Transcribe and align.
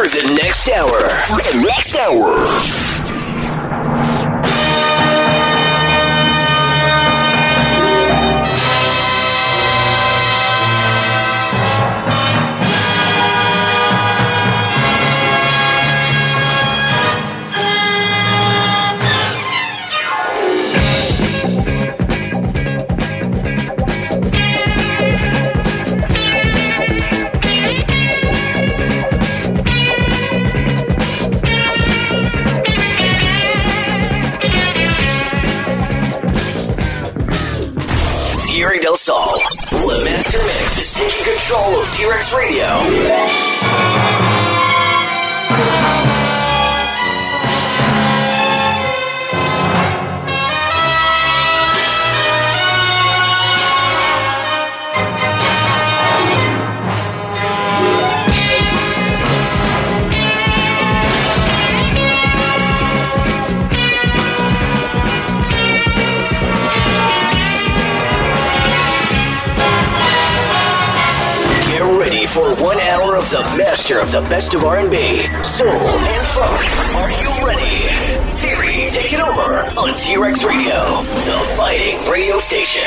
for 0.00 0.08
the 0.08 0.34
next 0.34 0.70
hour. 0.70 1.08
For 1.28 1.42
the 1.42 1.62
next 1.62 1.94
hour. 1.96 3.09
Control 41.50 41.80
of 41.80 41.92
T-Rex 41.92 42.32
Radio. 42.32 44.09
For 72.30 72.54
one 72.62 72.78
hour 72.78 73.16
of 73.16 73.28
the 73.30 73.40
master 73.58 73.98
of 73.98 74.12
the 74.12 74.20
best 74.30 74.54
of 74.54 74.64
R&B, 74.64 75.18
soul, 75.42 75.68
and 75.68 76.26
funk. 76.28 76.94
Are 76.94 77.10
you 77.10 77.44
ready? 77.44 78.34
Theory, 78.36 78.88
take 78.88 79.12
it 79.12 79.18
over 79.18 79.66
on 79.76 79.94
T-Rex 79.98 80.44
Radio, 80.44 81.02
the 81.26 81.54
biting 81.58 82.08
radio 82.08 82.38
station. 82.38 82.86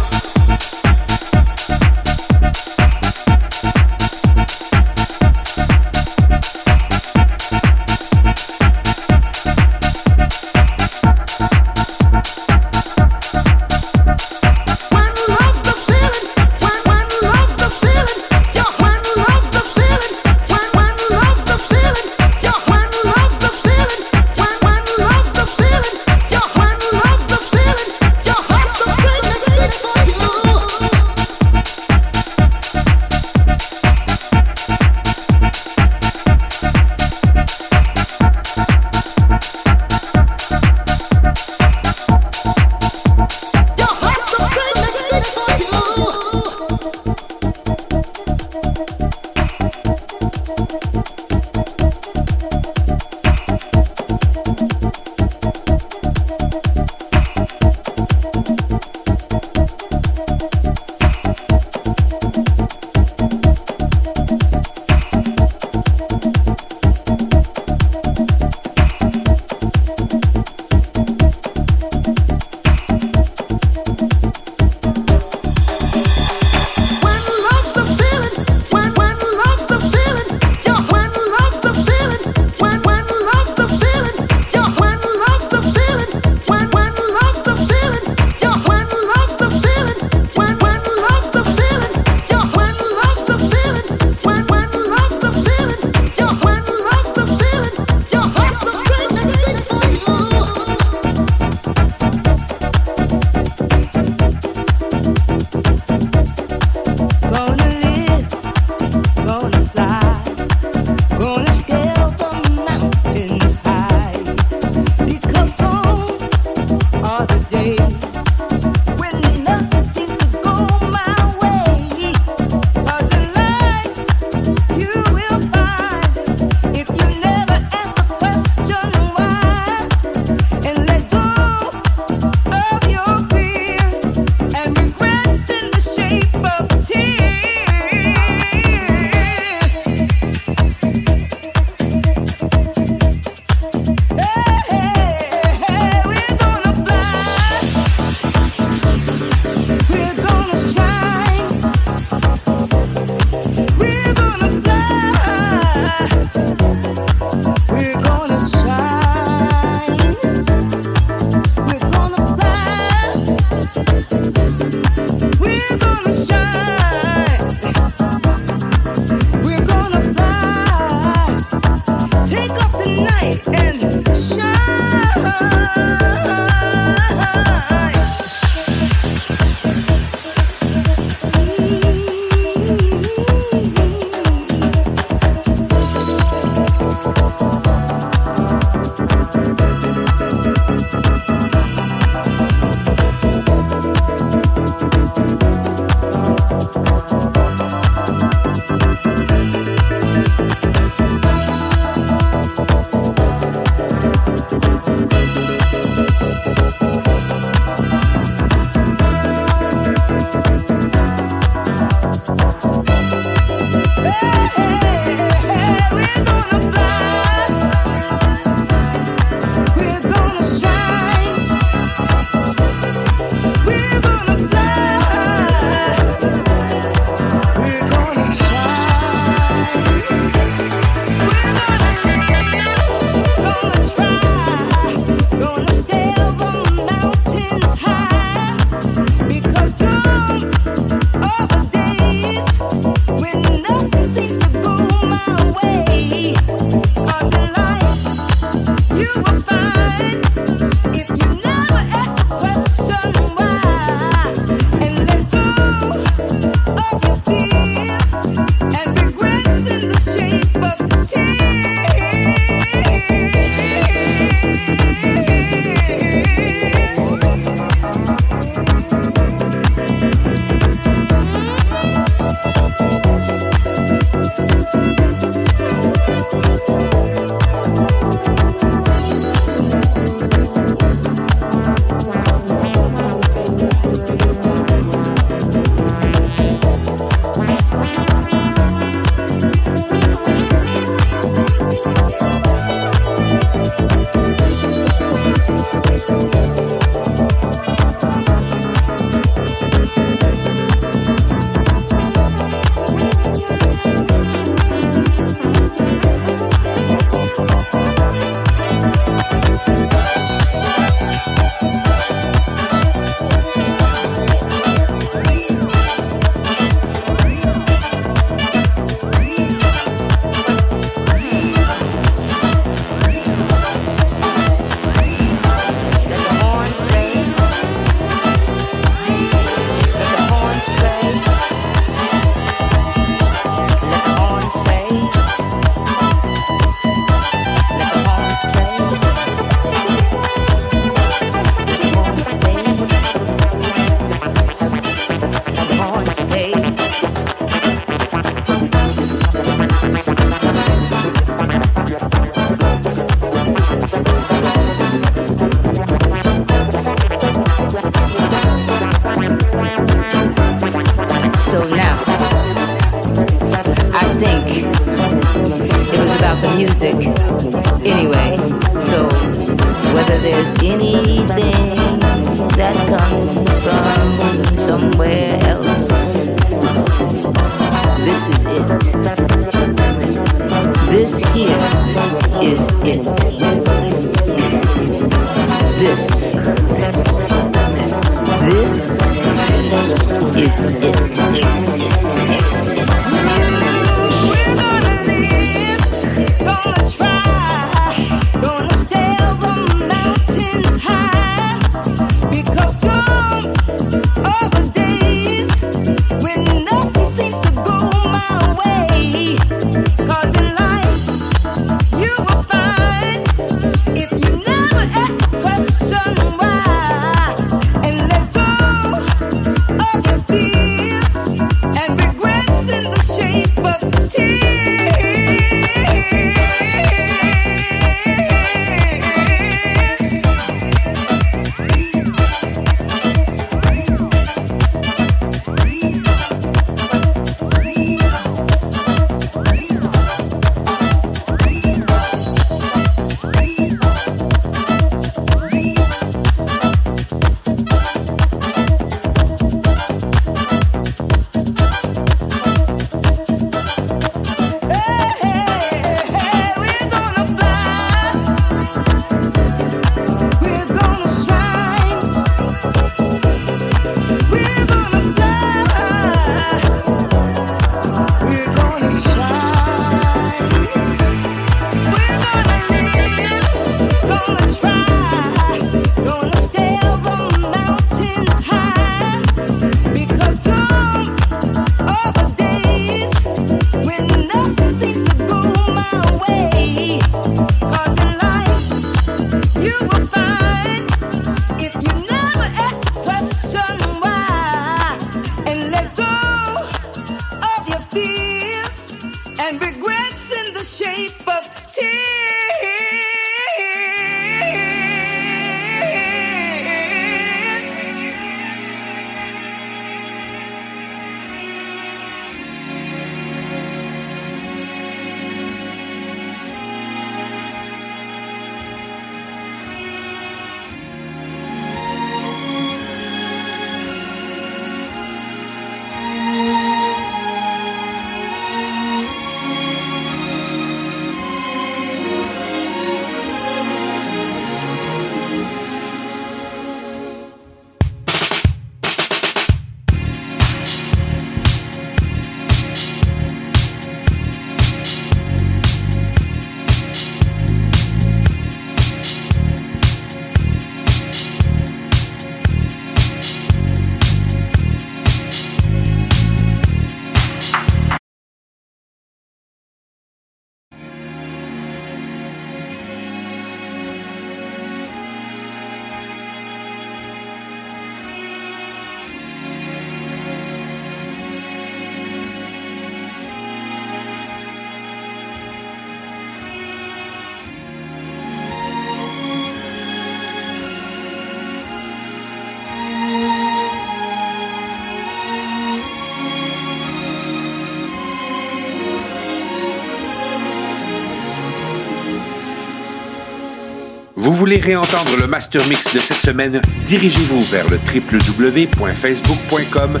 Vous 594.30 594.36
voulez 594.36 594.58
réentendre 594.58 595.16
le 595.20 595.26
master 595.26 595.60
mix 595.66 595.92
de 595.92 595.98
cette 595.98 596.18
semaine? 596.18 596.62
Dirigez-vous 596.84 597.40
vers 597.40 597.68
le 597.68 597.78
www.facebook.com 597.78 600.00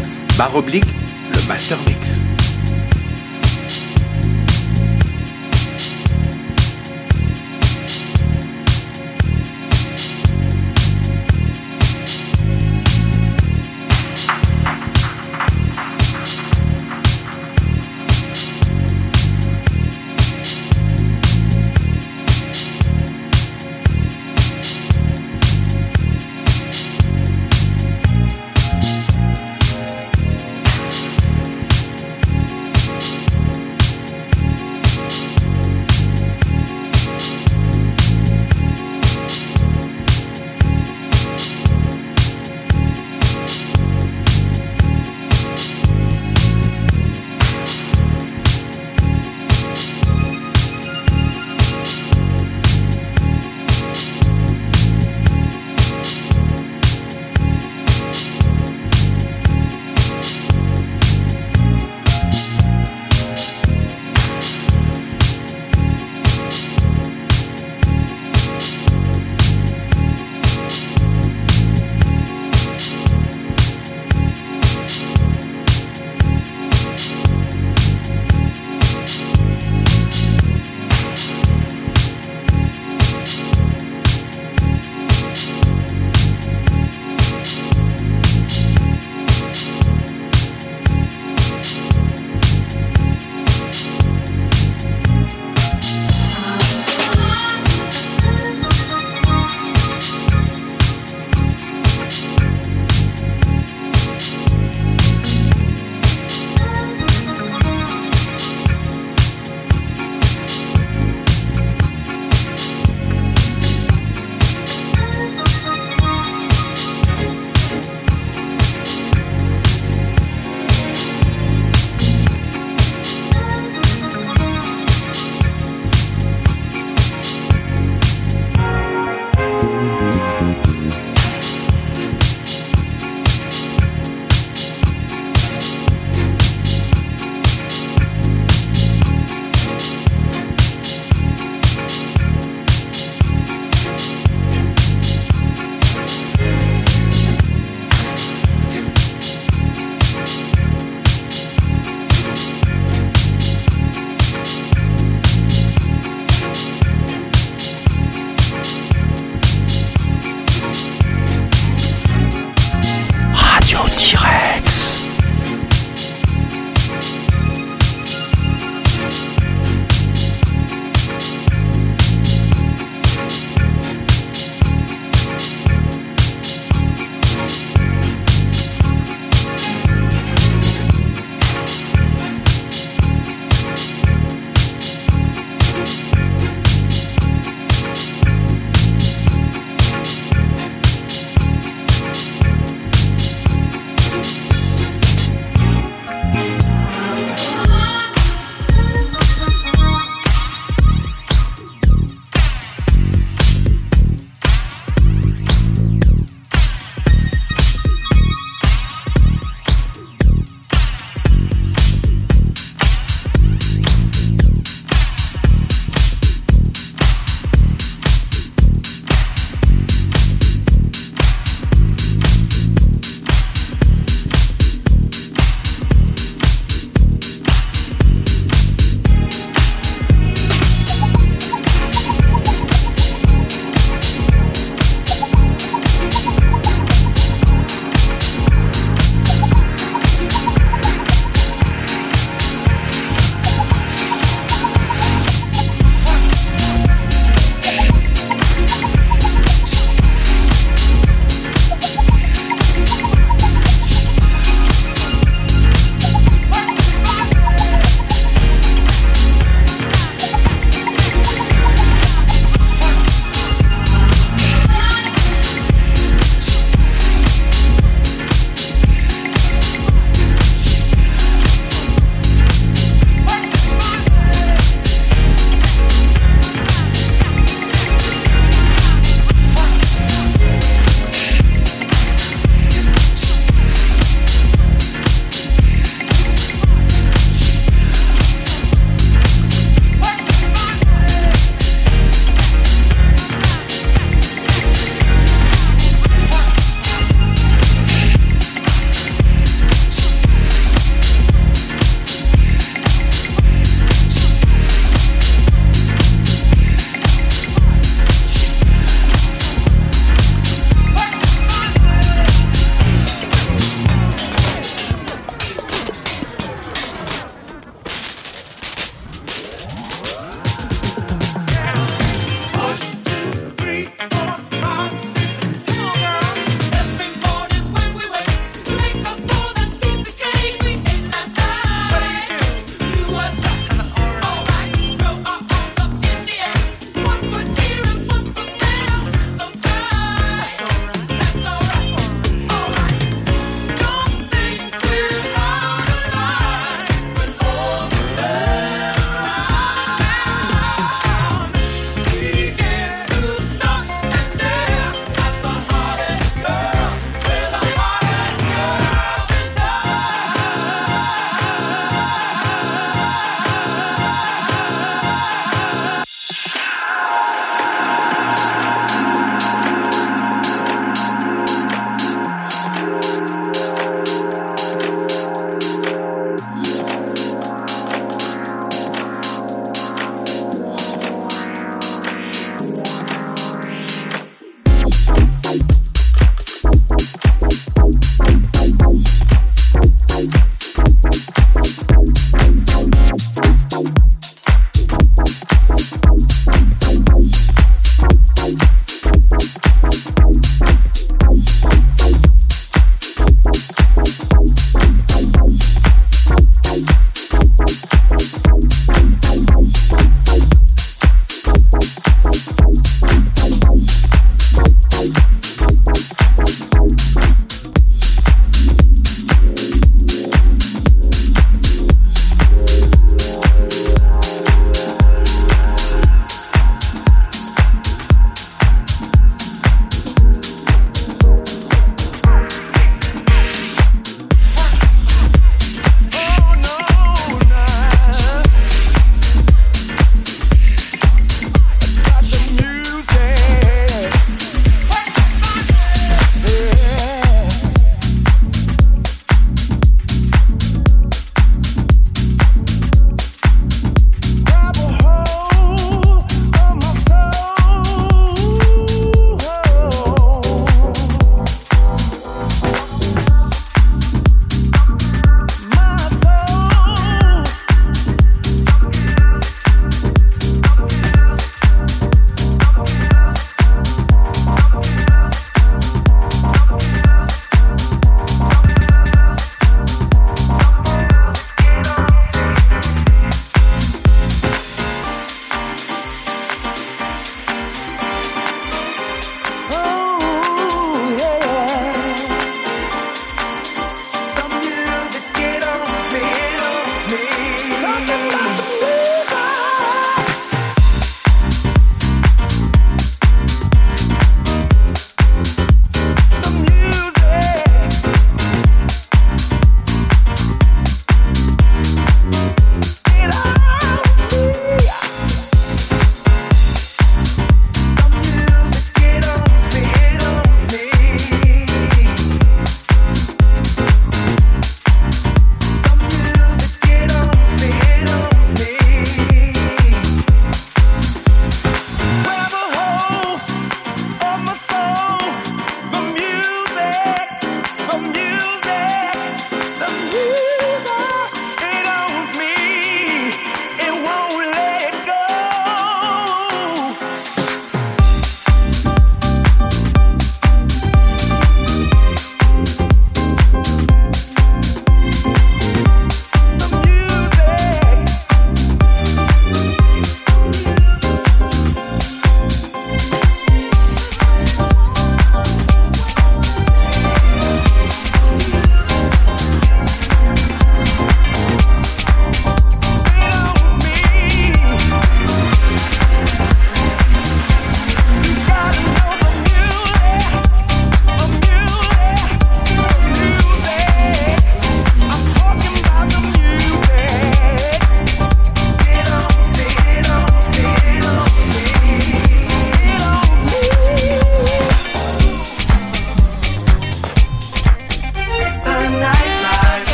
oblique 0.54 0.86
le 1.34 1.48
master 1.48 1.76
mix. 1.88 2.22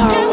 Coffee 0.00 0.29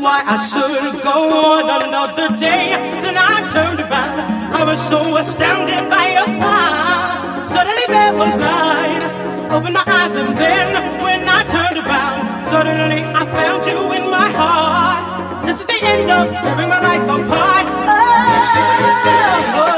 why 0.00 0.22
I 0.26 0.36
should 0.50 1.02
go 1.04 1.18
on 1.54 1.68
another 1.68 2.28
day. 2.36 2.72
Then 3.04 3.16
I 3.16 3.46
turned 3.54 3.80
around, 3.80 4.16
I 4.60 4.64
was 4.64 4.80
so 4.80 5.00
astounded 5.16 5.88
by 5.88 6.04
your 6.16 6.28
smile. 6.36 7.46
Suddenly 7.46 7.86
there 7.86 8.14
was 8.20 8.34
light. 8.40 9.04
Opened 9.54 9.74
my 9.74 9.84
eyes 9.86 10.14
and 10.14 10.34
then 10.36 10.68
when 11.04 11.28
I 11.28 11.40
turned 11.54 11.78
around, 11.84 12.18
suddenly 12.50 13.02
I 13.20 13.22
found 13.36 13.66
you 13.66 13.78
in 13.98 14.04
my 14.10 14.28
heart. 14.40 15.00
This 15.46 15.60
is 15.60 15.66
the 15.66 15.78
end 15.92 16.10
of 16.10 16.26
tearing 16.42 16.68
my 16.68 16.80
life 16.80 17.04
apart. 17.04 17.66
Oh, 17.90 18.50
oh, 19.60 19.69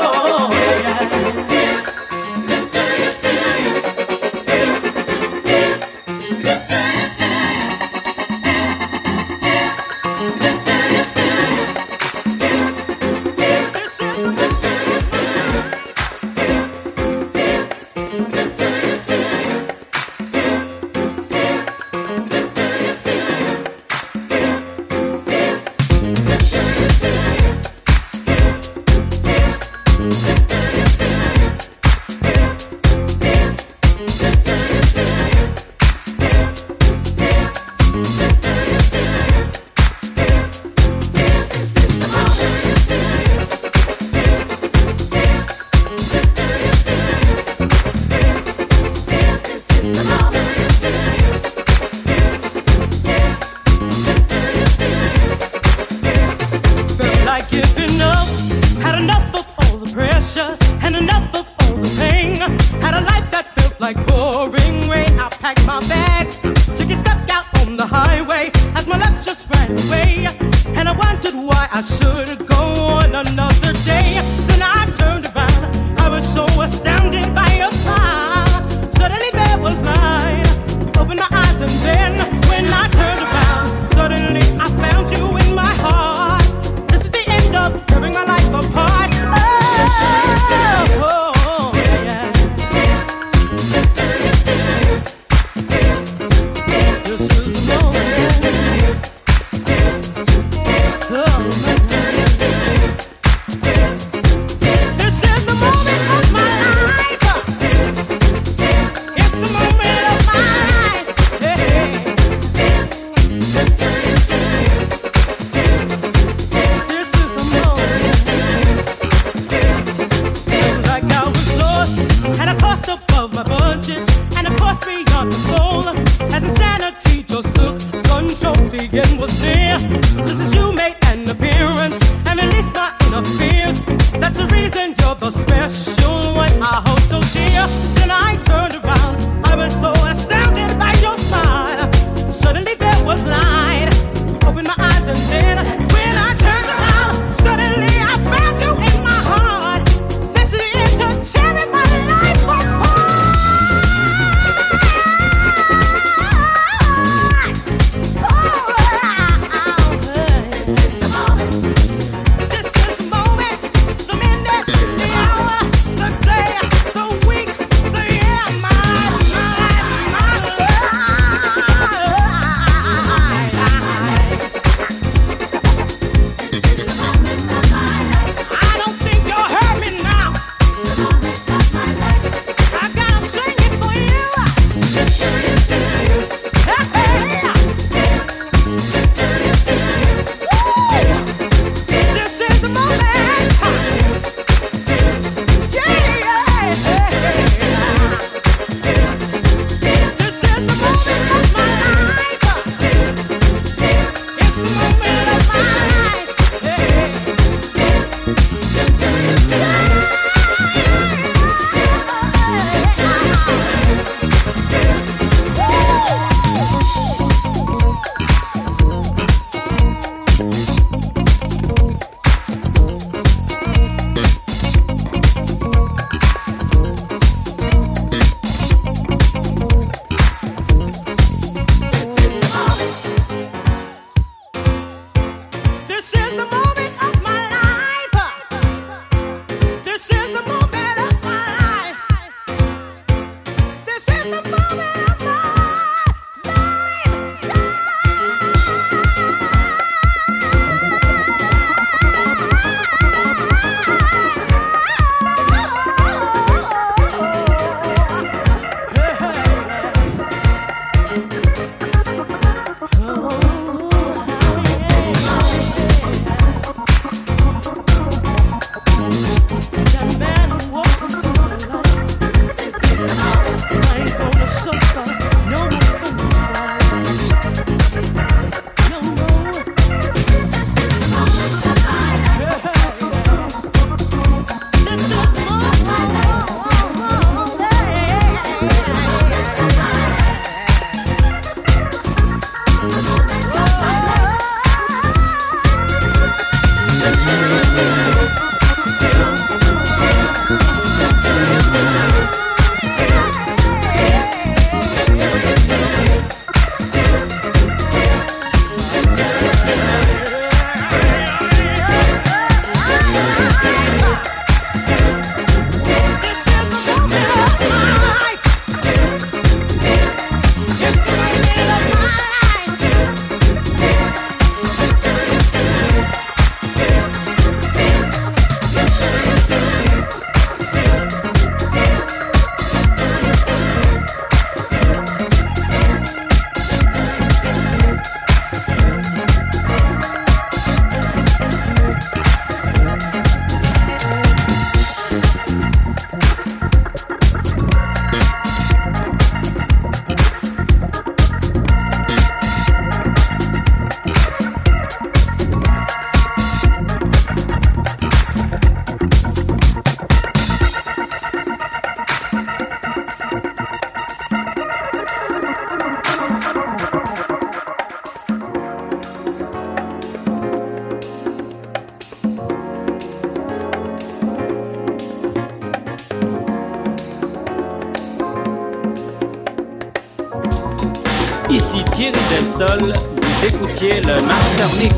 Vous 382.65 383.45
écoutiez 383.45 384.01
le 384.03 384.21
Master 384.23 384.69
Mix. 384.79 384.95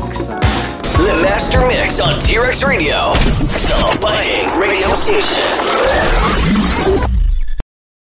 The 0.97 1.23
Master 1.23 1.65
Mix 1.65 1.99
on 1.99 2.19
T-Rex 2.19 2.63
Radio, 2.63 3.13
the 3.13 3.99
Buying 3.99 4.47
Radio 4.59 4.93
Station. 4.93 5.54